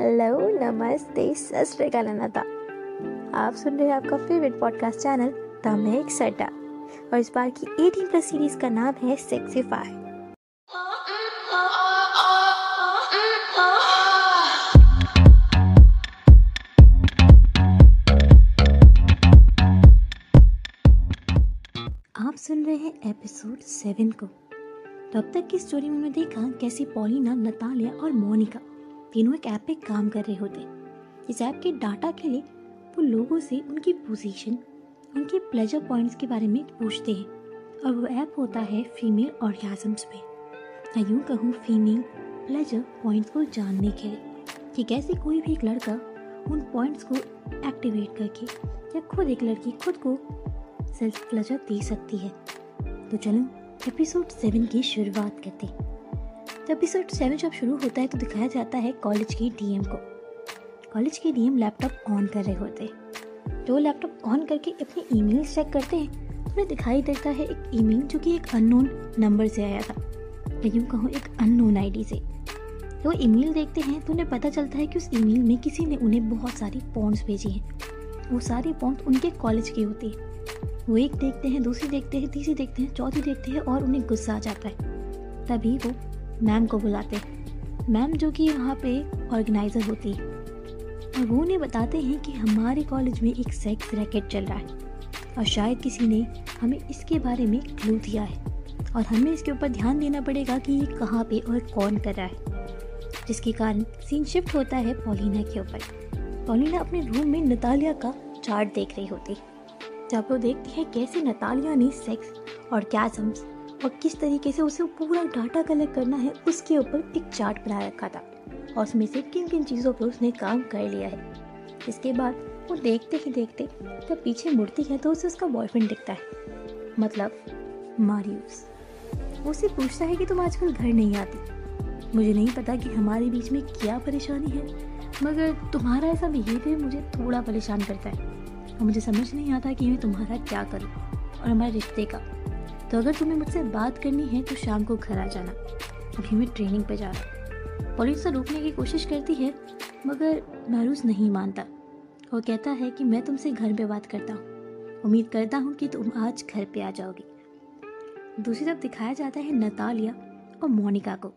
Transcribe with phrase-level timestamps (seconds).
[0.00, 2.40] Hello, नमस्ते, सत अनता।
[3.38, 5.28] आप सुन रहे हैं आपका favourite podcast channel
[5.64, 6.44] the make सट्टा
[7.12, 9.88] और इस बार की 18 प्लस सीरीज़ का नाम है सेक्सीफाई
[22.28, 24.26] आप सुन रहे हैं एपिसोड सेवन को।
[25.14, 28.60] तब तक की स्टोरी में देखा कैसी पॉलिना, नतालिया और मोनिका
[29.14, 30.60] तीनों एक ऐप पे काम कर रहे होते।
[31.30, 32.40] इस ऐप के डाटा के लिए
[32.96, 34.58] वो लोगों से उनकी पोजीशन
[35.16, 37.24] उनके प्लेजर पॉइंट्स के बारे में पूछते हैं।
[37.80, 40.18] और वो ऐप होता है फीमेल ऑर्गेजम्स पे।
[41.00, 42.02] या यूँ कहूँ फीमेल
[42.46, 44.44] प्लेजर पॉइंट्स को जानने के लिए
[44.76, 45.94] कि कैसे कोई भी एक लड़का
[46.52, 47.14] उन पॉइंट्स को
[47.68, 48.46] एक्टिवेट करके
[48.96, 50.18] या खुद एक लड़की खुद को
[50.94, 52.28] सेल्फ प्लेजर दे सकती है।
[53.08, 53.46] तो चलो
[53.88, 55.93] एपिसोड सेवन की शुरुआत करते हैं।
[56.66, 59.96] तो एपिसोड सेवन जब शुरू होता है तो दिखाया जाता है कॉलेज की डीएम को।
[60.92, 65.44] कॉलेज के डीएम लैपटॉप ऑन कर रहे होते हैं। जो लैपटॉप ऑन करके अपनी ईमेल
[65.44, 68.88] चेक करते हैं तो उन्हें दिखाई देता है एक ईमेल जो कि एक अननोन
[69.18, 69.94] नंबर से आया था।
[70.48, 72.20] या यूँ कहूँ एक अननोन आईडी से।
[73.04, 75.96] तो ईमेल देखते हैं तो उन्हें पता चलता है कि उस ईमेल में किसी ने
[75.96, 80.32] उन्हें बहुत सारी पॉन्ड्स भेजी हैं। वो सारी पॉन्ड उनके कॉलेज की होती है।
[80.88, 84.06] वो एक देखते हैं, दूसरी देखते हैं, तीसरी देखते हैं, चौथी देखते हैं और उन्हें
[84.06, 84.92] गुस्सा आ जाता है।
[85.46, 85.92] तभी वो
[86.42, 87.16] मैम को बुलाते।
[87.88, 93.22] मैम जो कि वहाँ पे ऑर्गेनाइज़र होती। और वो उन्हें बताते हैं कि हमारे कॉलेज
[93.22, 94.66] में एक सेक्स रैकेट चल रहा है।
[95.38, 96.26] और शायद किसी ने
[96.60, 98.44] हमें इसके बारे में क्लू दिया है।
[98.96, 102.26] और हमें इसके ऊपर ध्यान देना पड़ेगा कि ये कहाँ पे और कौन कर रहा
[102.26, 102.66] है।
[103.28, 105.78] जिसके कारण सीन शिफ्ट होता है पोलिना के ऊपर।
[106.46, 109.36] पोलिना अपने रूम में नतालिया का चार्ट देख रही होती।
[110.10, 112.32] जब वो देखती है कैसे नतालिया ने सेक्स
[112.72, 113.44] और कैजम्स
[113.84, 117.78] और किस तरीके से उसे पूरा डाटा कलेक्ट करना है, उसके ऊपर एक चार्ट बना
[117.78, 118.22] रखा था।
[118.76, 121.32] और उसमें से किन किन चीज़ों पर उसने काम कर लिया है।
[121.88, 122.34] इसके बाद
[122.70, 123.68] वो देखते ही देखते
[124.08, 126.18] जब पीछे मुड़ती है तो उसे उसका बॉयफ्रेंड दिखता है।
[127.00, 128.64] मतलब मारियूस
[129.46, 131.38] उसे पूछता है कि तुम आजकल घर नहीं आती।
[132.16, 134.66] मुझे नहीं पता कि हमारे बीच में क्या परेशानी है,
[135.22, 138.28] मगर तुम्हारा ऐसा बिहेवियर मुझे थोड़ा परेशान करता है।
[138.68, 142.18] और मुझे समझ नहीं आता कि मैं तुम्हारा क्या करूँ और हमारे रिश्ते का
[142.94, 145.52] तो अगर तुम्हें मुझसे बात करनी है तो शाम को घर आ जाना।
[146.18, 149.54] अभी मैं ट्रेनिंग पे जा रहा पुलिस से रोकने की कोशिश करती है,
[150.06, 151.62] मगर महरूस नहीं मानता।
[152.34, 155.88] वो कहता है कि मैं तुमसे घर पे बात करता हूँ। उम्मीद करता हूँ कि
[155.88, 157.24] तुम आज घर पे आ जाओगी।
[158.42, 160.12] दूसरी तरफ़ दिखाया जाता है नतालिया
[160.62, 161.28] और मोनिका को।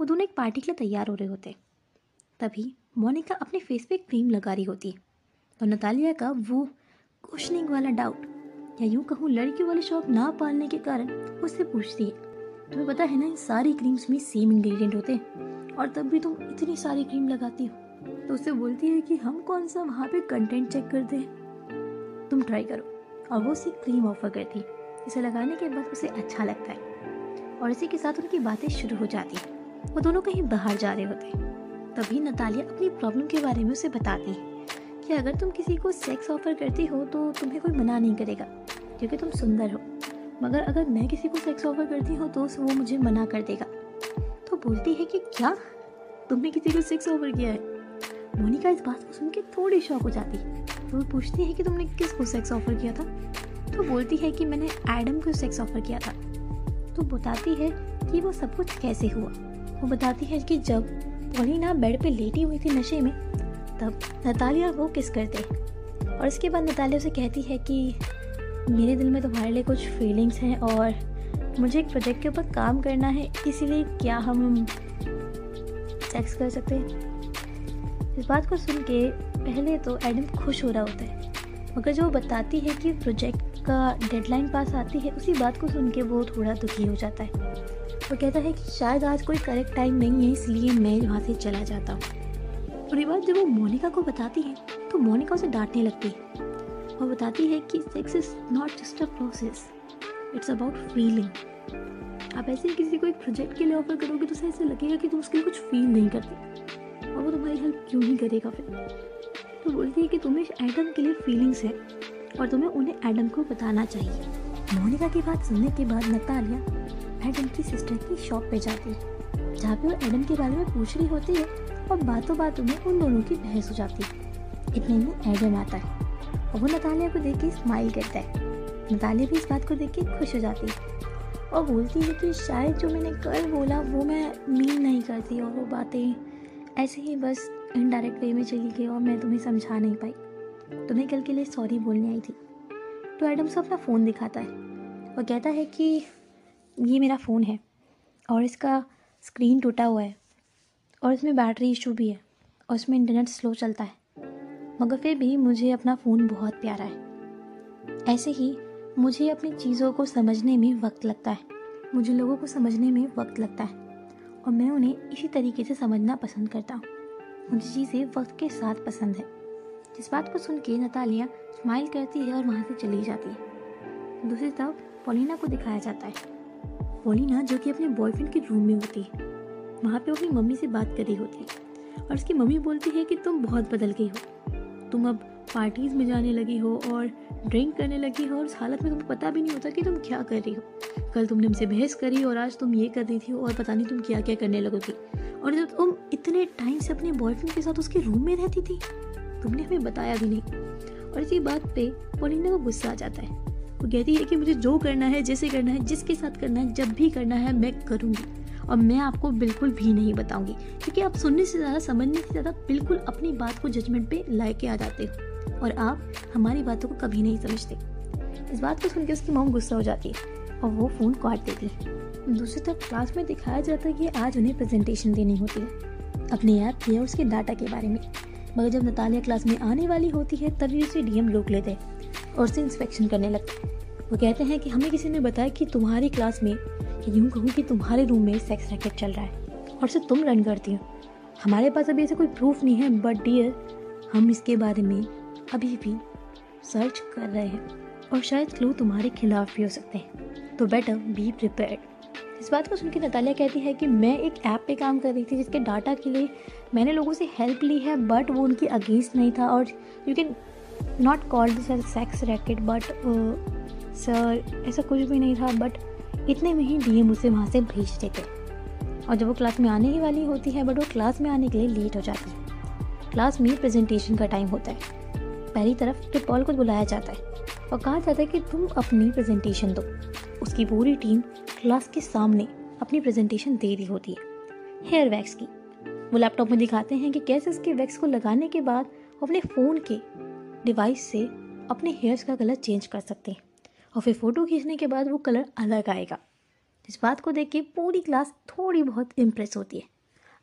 [0.00, 1.56] वो दोनों एक पार्टी के लिए तैयार हो रहे होते हैं।
[2.40, 4.96] तभी मोनिका अपने फेस पे क्रीम लगा रही होती है।
[5.62, 6.64] और नतालिया का वो
[7.24, 8.31] क्वेश्चनिंग वाला डाउट
[8.80, 13.04] या यूँ कहूँ लड़की वाले शौक ना पालने के कारण उससे पूछती है, तुम्हें पता
[13.04, 16.76] है ना, इन सारी क्रीम्स में सेम इंग्रेडिएंट होते हैं, और तब भी तुम इतनी
[16.76, 17.76] सारी क्रीम लगाती हो?
[18.28, 21.34] तो उससे बोलती है कि हम कौन सा वहाँ पे कंटेंट चेक करते हैं?
[22.30, 22.88] तुम ट्राई करो।
[23.32, 24.66] और वो उसे क्रीम ऑफ़र करती है।
[25.06, 26.78] इसे लगाने के बाद उसे अच्छा लगता है।
[27.62, 29.58] और इसी के साथ उनकी बातें शुरू हो जाती है।
[29.94, 31.52] वो दोनों कहीं बाहर जा रहे होते हैं।
[31.94, 34.51] तभी नतालिया अपनी प्रॉब्लम के बारे में उसे बताती है।
[35.02, 38.44] कि अगर तुम किसी को सेक्स ऑफ़र करती हो तो तुम्हें कोई मना नहीं करेगा,
[38.98, 39.80] क्योंकि तुम सुंदर हो।
[40.42, 43.66] मगर अगर मैं किसी को सेक्स ऑफ़र करती हूँ तो वो मुझे मना कर देगा।
[44.48, 45.54] तो बोलती है कि क्या?
[46.30, 47.58] तुमने किसी को सेक्स ऑफ़र किया है?
[48.36, 51.52] मोनिका इस बात को सुन के थोड़ी शौक हो जाती है। तो वो पूछती है
[51.54, 53.04] कि तुमने किसको सेक्स ऑफ़र किया था?
[53.72, 56.12] तो बोलती है कि मैंने एडम को सेक्स ऑफ़र किया था।
[56.94, 57.70] तो बताती है
[58.02, 59.32] कि वो सब कुछ कैसे हुआ।
[59.80, 60.88] वो बताती है कि जब
[61.36, 63.12] पोलिना बेड पे लेटी हुई थी नशे में
[63.80, 65.42] तब नतालिया वो किस करते?
[66.08, 67.94] और इसके बाद नतालिया उसे कहती है कि
[68.70, 70.94] मेरे दिल में तुम्हारे लिए कुछ फीलिंग्स हैं और
[71.60, 74.64] मुझे एक प्रोजेक्ट के ऊपर काम करना है, इसीलिए क्या हम
[76.04, 77.10] सेक्स कर सकते हैं?
[78.18, 79.06] इस बात को सुन के
[79.36, 81.32] पहले तो एडम खुश हो रहा होता है,
[81.78, 85.90] मगर जो बताती है कि प्रोजेक्ट का डेडलाइन पास आती है, उसी बात को सुन
[85.90, 89.74] के वो थोड़ा दुखी हो जाता है। वो कहता है कि शायद आज कोई करेक्ट
[89.76, 92.21] टाइम नहीं है, इसलिए मैं वहाँ से चला जाता हूँ।
[92.92, 94.54] और बात जब वो मोनिका को बताती है
[94.90, 96.42] तो मोनिका उसे डांटने लगती है
[96.96, 99.64] और बताती है कि sex is not just a process
[100.34, 101.28] it's about feeling
[102.36, 105.08] आप ऐसे ही किसी को एक प्रोजेक्ट के लिए ऑफ़र करोगे तो ऐसे लगेगा कि
[105.08, 108.86] तुम उसके लिए कुछ फील नहीं करते और वो तुम्हारी हेल्प क्यों ही करेगा फिर?
[109.64, 111.72] तो बोलती है कि तुम्हें एडम के लिए फीलिंग्स है
[112.40, 116.58] और तुम्हें उन्हें एडम को बताना चाहिए। मोनिका की बात सुनने के बाद नतालिया
[117.28, 120.64] एडम की सिस्टर की शॉप पे जाती है, जहाँ पे वो एडम के बारे में
[120.64, 124.30] पूछ रही होती है और बातों बातों में उन दोनों की बहस हो जाती है।
[124.76, 126.00] इतने में एडम आता है
[126.52, 128.40] और वो नतालिया को देख के स्माइल करता है।
[128.92, 132.32] नतालिया भी इस बात को देख के खुश हो जाती है और बोलती है कि
[132.32, 136.14] शायद जो मैंने कल बोला वो मैं मीन नहीं करती और वो बातें
[136.78, 140.12] ऐसे ही बस इनडायरेक्ट वे में चली गई और मैं तुम्हें समझा नहीं पाई।
[140.88, 142.34] तुम्हें कल के लिए सॉरी बोलने आई थी।
[143.20, 146.04] तो एडम से अपना फ़ोन दिखाता है और कहता है कि
[146.78, 147.58] ये मेरा फ़ोन है
[148.30, 148.84] और इसका
[149.22, 150.21] स्क्रीन टूटा हुआ है।
[151.04, 152.20] और इसमें बैटरी इशू भी है
[152.70, 153.92] और इसमें इंटरनेट स्लो चलता है।
[154.82, 157.02] मगर फिर भी मुझे अपना फ़ोन बहुत प्यारा है।
[158.14, 158.56] ऐसे ही
[158.98, 161.38] मुझे अपनी चीज़ों को समझने में वक्त लगता है।
[161.94, 163.74] मुझे लोगों को समझने में वक्त लगता है
[164.46, 166.82] और मैं उन्हें इसी तरीके से समझना पसंद करता हूँ।
[167.52, 169.24] मुझे चीज़ें वक्त के साथ पसंद है।
[169.96, 173.36] जिस बात को सुन के नतालिया स्माइल करती है और वहाँ से चली जाती है।
[174.28, 176.12] दूसरी तरफ़ पोलिना को दिखाया जाता है।
[177.04, 179.31] पोलिना जो कि अपने बॉयफ्रेंड के रूम में होती है।
[179.84, 182.90] वहाँ पे वो अपनी मम्मी से बात कर रही होती है और उसकी मम्मी बोलती
[182.90, 184.50] है कि तुम बहुत बदल गई हो।
[184.90, 185.16] तुम अब
[185.54, 187.06] पार्टीज़ में जाने लगी हो और
[187.46, 189.94] ड्रिंक करने लगी हो और उस हालत में तुमको पता भी नहीं होता कि तुम
[189.94, 190.62] क्या कर रही हो।
[191.14, 193.86] कल तुमने हमसे बहस करी और आज तुम ये कर रही थी और पता नहीं
[193.86, 194.92] तुम क्या क्या करने लगोगी।
[195.40, 198.78] और जब तुम इतने टाइम से अपने बॉयफ्रेंड के साथ उसके रूम में रहती थी,
[199.42, 200.42] तुमने हमें बताया भी नहीं।
[201.12, 203.28] और इसी बात पे पोलिना को गुस्सा आ जाता है।
[203.82, 206.72] वो कहती है कि मुझे जो करना है, जैसे करना है, जिसके साथ करना है,
[206.72, 211.16] जब भी करना है, मैं करूँगी। और मैं आपको बिल्कुल भी नहीं बताऊँगी, क्योंकि आप
[211.16, 214.76] सुनने से ज़्यादा, समझने से ज़्यादा बिल्कुल अपनी बात को जजमेंट पे ला के आ
[214.76, 217.78] जाते हो और आप हमारी बातों को कभी नहीं समझते।
[218.52, 221.44] इस बात को सुन के उसकी मोम गुस्सा हो जाती है और वो फ़ोन काट
[221.44, 225.60] देती। है दूसरी तरफ़ क्लास में दिखाया जाता है कि आज उन्हें प्रेजेंटेशन देनी होती
[225.60, 227.98] है। अपने ऐप या उसके डाटा के बारे में।
[228.58, 232.34] मगर जब नतालिया क्लास में आने वाली होती है, तभी उसे डीएम रोक लेते हैं
[232.34, 233.80] और उसे इंस्पेक्शन करने लगते। हैं
[234.10, 236.52] वो कहते हैं कि, हमें किसी ने बताया कि तुम्हारी क्लास में
[237.08, 239.46] यूँ कहूँ कि तुम्हारे रूम में सेक्स रैकेट चल रहा है
[239.82, 240.78] और सिर्फ़ तुम रन करती हो।
[241.44, 243.54] हमारे पास अभी ऐसा कोई प्रूफ नहीं है बट डियर
[244.12, 245.02] हम इसके बारे में
[245.54, 245.96] अभी भी
[246.72, 247.68] सर्च कर रहे हैं
[248.12, 251.78] और शायद क्लू तुम्हारे खिलाफ भी हो सकते हैं। तो बेटर बी प्रिपेयर्ड
[252.40, 255.24] इस बात को सुनकर नतालिया कहती है कि मैं एक ऐप पे काम कर रही
[255.24, 256.28] थी जिसके डाटा के लिए
[256.74, 259.66] मैंने लोगों से हेल्प ली है बट वो उनकी अगेंस्ट नहीं था और
[260.08, 260.34] you can
[261.00, 262.82] not call this sex racket but
[263.94, 265.72] sir ऐसा कुछ भी नहीं था बट
[266.30, 268.22] इतने में ही डीएम उसे वहाँ से भेज देते।
[269.08, 271.48] और जब वो क्लास में आने ही वाली होती है, बट वो क्लास में आने
[271.48, 272.36] के लिए लेट हो जाती है।
[273.10, 274.78] क्लास में प्रेजेंटेशन का टाइम होता है।
[275.54, 277.18] पहली तरफ़ तो पॉल को बुलाया जाता है
[277.72, 279.82] और कहा जाता है कि तुम अपनी प्रेजेंटेशन दो।
[280.42, 281.20] उसकी पूरी टीम
[281.60, 282.48] क्लास के सामने
[282.82, 284.18] अपनी प्रेजेंटेशन दे रही होती है।
[284.84, 285.44] हेयर वैक्स की।
[286.12, 288.86] वो लैपटॉप में दिखाते हैं कि कैसे उसके वैक्स को लगाने के बाद
[289.22, 289.94] अपने फ़ोन के
[290.64, 291.24] डिवाइस से
[291.70, 293.38] अपने हेयर्स का कलर चेंज कर सकते हैं।
[293.94, 296.18] और फिर फ़ोटो खींचने के बाद वो कलर अलग आएगा।
[296.88, 299.88] इस बात को देख के पूरी क्लास थोड़ी बहुत इम्प्रेस होती है।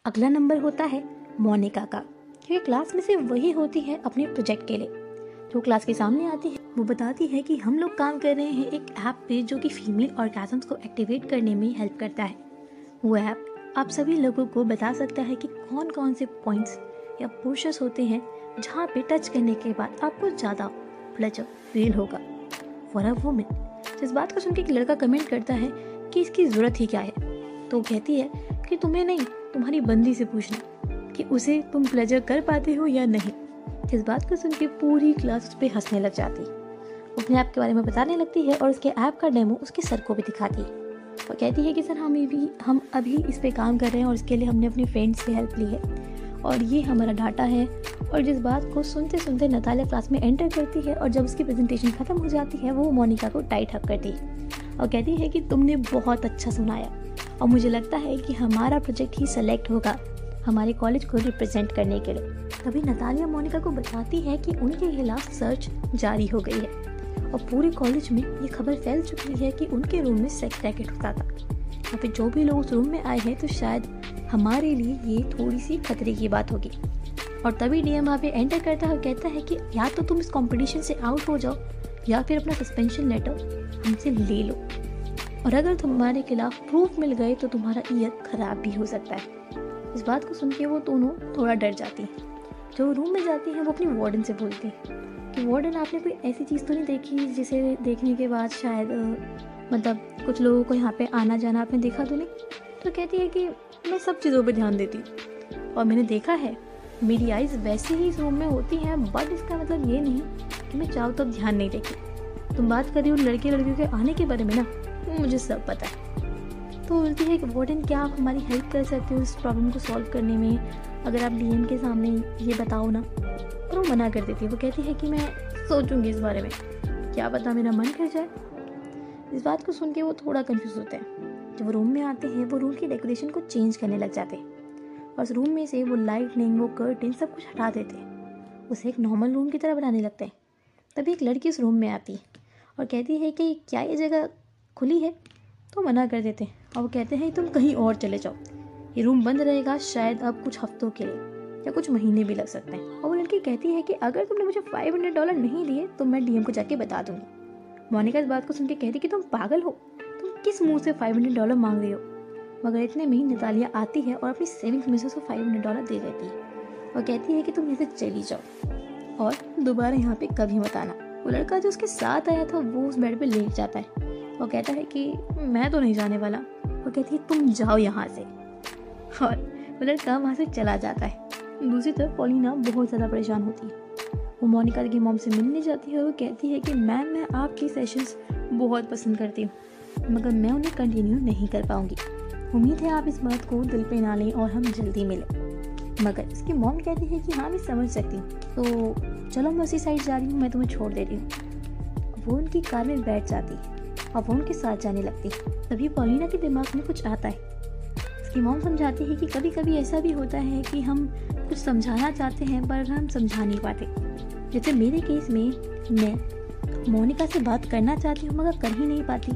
[0.06, 1.04] अगला नंबर होता है
[1.40, 2.00] मोनिका का,
[2.48, 5.08] क्योंकि क्लास में से वही होती है अपने प्रोजेक्ट के लिए।
[5.54, 8.52] जो क्लास के सामने आती है, वो बताती है कि हम लोग काम कर रहे
[8.52, 12.36] हैं एक ऐप पे जो कि फीमेल ऑर्गेजम्स को एक्टिवेट करने में हेल्प करता है।
[13.06, 16.78] वो ऐप आप सभी लोगों को बता सकता है कि कौन कौन से पॉइंट्स
[17.22, 18.22] या पोर्शस होते हैं
[18.62, 20.68] जहाँ पे टच करने के बाद आपको ज़्यादा
[21.16, 22.20] प्लेजर फील होगा।
[22.94, 23.66] फॉर अ वुमेन
[24.04, 25.70] इस बात को सुन के एक लड़का कमेंट करता है
[26.14, 27.14] कि इसकी ज़रूरत ही क्या है?
[27.70, 28.30] तो कहती है
[28.70, 29.20] कि तुम्हें नहीं,
[29.54, 30.58] तुम्हारी बंदी से पूछना
[31.12, 33.32] कि उसे तुम प्लेजर कर पाते हो या नहीं।
[33.94, 36.60] इस बात को सुन के पूरी क्लास उस पर हंसने लग जाती। है
[37.24, 40.02] अपने ऐप के बारे में बताने लगती है और उसके ऐप का डेमो उसके सर
[40.02, 40.68] को भी दिखाती है।
[41.30, 44.06] और कहती है कि, सर, हम भी हम अभी इस पर काम कर रहे हैं
[44.06, 45.82] और इसके लिए हमने अपनी फ्रेंड्स से हेल्प ली है।
[46.46, 47.66] और ये हमारा डाटा है।
[48.04, 51.44] और जिस बात को सुनते सुनते नतालिया क्लास में एंटर करती है और जब उसकी
[51.44, 55.30] प्रेजेंटेशन ख़त्म हो जाती है, वो मोनिका को टाइट हक करती है और कहती है
[55.30, 56.92] कि तुमने बहुत अच्छा सुनाया।
[57.42, 59.98] और मुझे लगता है कि हमारा प्रोजेक्ट ही सेलेक्ट होगा
[60.46, 64.96] हमारे कॉलेज को रिप्रेजेंट करने के लिए। तभी नतालिया मोनिका को बताती है कि उनके
[64.96, 66.88] खिलाफ सर्च जारी हो गई है
[67.24, 70.92] और पूरे कॉलेज में ये खबर फैल चुकी है कि उनके रूम में सेक्स रैकेट
[70.92, 71.28] होता था।
[71.84, 73.88] या फिर जो भी लोग उस रूम में आए हैं तो शायद
[74.32, 76.72] हमारे लिए ये थोड़ी सी खतरे की बात होगी।
[77.46, 80.20] और तभी डीएम वहाँ पे एंटर करता है और कहता है कि या तो तुम
[80.20, 81.56] इस कंपटीशन से आउट हो जाओ,
[82.10, 84.56] या फिर अपना सस्पेंशन लेटर हमसे ले लो।
[85.46, 89.38] और अगर तुम्हारे खिलाफ प्रूफ मिल गए तो तुम्हारा ईयर खराब भी हो सकता है।
[89.96, 92.28] इस बात को सुन के वो दोनों थोड़ा डर जाती हैं।
[92.78, 96.12] जो रूम में जाती हैं वो अपनी वार्डन से बोलती हैं कि वार्डन आपने कोई
[96.26, 98.92] ऐसी चीज़ तो नहीं देखी जिसे देखने के बाद शायद
[99.74, 102.28] मतलब कुछ लोगों को यहाँ पे आना जाना आपने देखा तो नहीं?
[102.84, 103.48] तो कहती है कि
[103.92, 104.98] मैं सब चीज़ों पे ध्यान देती।
[105.74, 106.56] और मैंने देखा है,
[107.04, 110.22] मेरी आइज़ वैसे ही इस रूम में होती हैं बट इसका मतलब ये नहीं
[110.72, 113.84] कि मैं चाहूँ तो ध्यान नहीं देती। तुम बात कर रही हो लड़के लड़कियों के
[113.84, 114.66] आने के बारे में ना
[115.20, 119.16] मुझे सब पता है। तो बोलती है कि वार्डन क्या आप हमारी हेल्प कर सकते
[119.16, 120.72] हो इस प्रॉब्लम को सॉल्व करने में?
[121.06, 122.10] अगर आप डीएम के सामने
[122.46, 125.30] ये बताओ ना। और वो मना कर देती है। वो कहती है कि मैं
[125.68, 126.52] सोचूँगी इस बारे में।
[126.86, 128.30] क्या पता मेरा मन कर जाए।
[129.34, 131.29] इस बात को सुन के वो थोड़ा कंफ्यूज होते हैं।
[131.60, 134.36] जब वो रूम में आते हैं, वो रूम की डेकोरेशन को चेंज करने लग जाते
[134.36, 134.60] हैं।
[135.16, 138.10] और रूम में से वो लाइटनिंग वो कर्टिन सब कुछ हटा देते हैं।
[138.70, 140.32] उसे एक नॉर्मल रूम की तरह बनाने लगते हैं।
[140.96, 142.20] तभी एक लड़की उस रूम में आती है
[142.80, 144.30] और कहती है कि, क्या ये जगह
[144.78, 145.16] खुली है?
[145.74, 148.34] तो मना कर देते हैं और वो कहते हैं, तुम कहीं और चले जाओ।
[148.98, 151.16] ये रूम बंद रहेगा शायद अब कुछ हफ्तों के लिए
[151.66, 154.44] या कुछ महीने भी लग सकते हैं। और वो लड़की कहती है कि, अगर तुमने
[154.44, 157.22] मुझे फाइव हंड्रेड डॉलर नहीं दिए तो मैं डीएम को जाके बता दूँगी।
[157.94, 159.89] मोनिका इस बात को सुन के कहती कि, तुम पागल हो।
[160.44, 162.00] किस मुँह से फाइव हंड्रेड डॉलर मांग रहे हो?
[162.66, 165.64] मगर इतने में ही नितालिया आती है और अपनी सेविंग्स में से उसको फाइव हंड्रेड
[165.64, 166.32] डॉलर दे देती है।
[166.96, 168.40] और कहती है कि तुम यहाँ से चली जाओ।
[169.20, 170.94] और दोबारा यहाँ पे कभी मत आना।
[171.26, 173.86] वो लड़का जो उसके साथ आया था, वो उस बेड पे लेट जाता है।
[174.42, 178.08] और कहता है कि मैं तो नहीं जाने वाला। वो कहती है, तुम जाओ यहाँ
[178.08, 178.22] से।
[179.26, 179.36] और
[179.80, 181.30] वो लड़का वहाँ से चला जाता है।
[181.64, 183.74] दूसरी तरफ़ पोलिना बहुत ज़्यादा परेशान होती है।
[184.42, 187.28] वो मोनिका की मॉम से मिलने जाती है और वो कहती है कि, मैम, मैं
[187.36, 188.18] आपकी सेशंस
[188.54, 189.52] बहुत पसंद करती हूँ।
[190.10, 191.96] मगर मैं उन्हें कंटिन्यू नहीं कर पाऊँगी।
[192.56, 195.50] उम्मीद है आप इस बात को दिल पे ना लें और हम जल्दी मिलें।
[196.04, 198.64] मगर इसकी मॉम कहती है कि हाँ मैं समझ सकती हूँ। तो
[199.30, 201.30] चलो मैं उसी साइड जा रही हूँ, मैं तुम्हें छोड़ दे रही हूँ।
[202.26, 203.80] वो उनकी कार में बैठ जाती है।
[204.16, 207.36] और वो उनके साथ जाने लगती है। तभी पॉलिना के दिमाग में कुछ आता है।
[208.22, 212.12] उसकी मॉम समझाती है कि कभी कभी ऐसा भी होता है कि हम कुछ समझाना
[212.12, 213.86] चाहते हैं, पर हम समझा नहीं पाते।
[214.52, 215.54] जैसे मेरे केस में
[215.92, 216.16] मैं
[216.92, 219.32] मोनिका से बात करना चाहती हूँ, मगर कर ही नहीं पाती।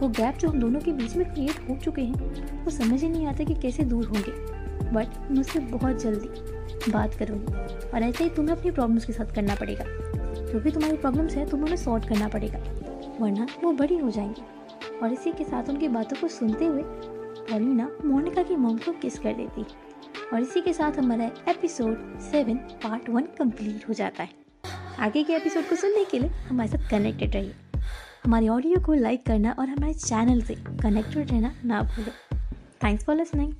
[0.00, 3.08] वो गैप जो हम दोनों के बीच में क्रिएट हो चुके हैं, वो समझ ही
[3.08, 4.56] नहीं आता कि कैसे दूर होंगे।
[4.92, 7.52] बट मैं उससे बहुत जल्दी बात करूँगी
[7.88, 9.84] और ऐसे ही तुम्हें अपनी प्रॉब्लम्स के साथ करना पड़ेगा।
[10.52, 12.58] जो भी तुम्हारी प्रॉब्लम्स है, तुम्हें उन्हें सॉल्व करना पड़ेगा,
[13.20, 14.42] वरना वो बड़ी हो जाएँगी।
[15.02, 19.18] और इसी के साथ उनकी बातों को सुनते हुए पॉलिना मोनिका की मॉम को किस
[19.18, 19.62] कर देती
[20.32, 24.30] और इसी के साथ हमारा episode seven part one complete हो जाता है।
[24.98, 27.54] आगे के एपिसोड को सुनने के लिए हमारे साथ कनेक्टेड रहिए।
[28.26, 32.12] हमारी ऑडियो को लाइक करना और हमारे चैनल से कनेक्टेड रहना ना भूलें।
[32.84, 33.52] Thanks for listening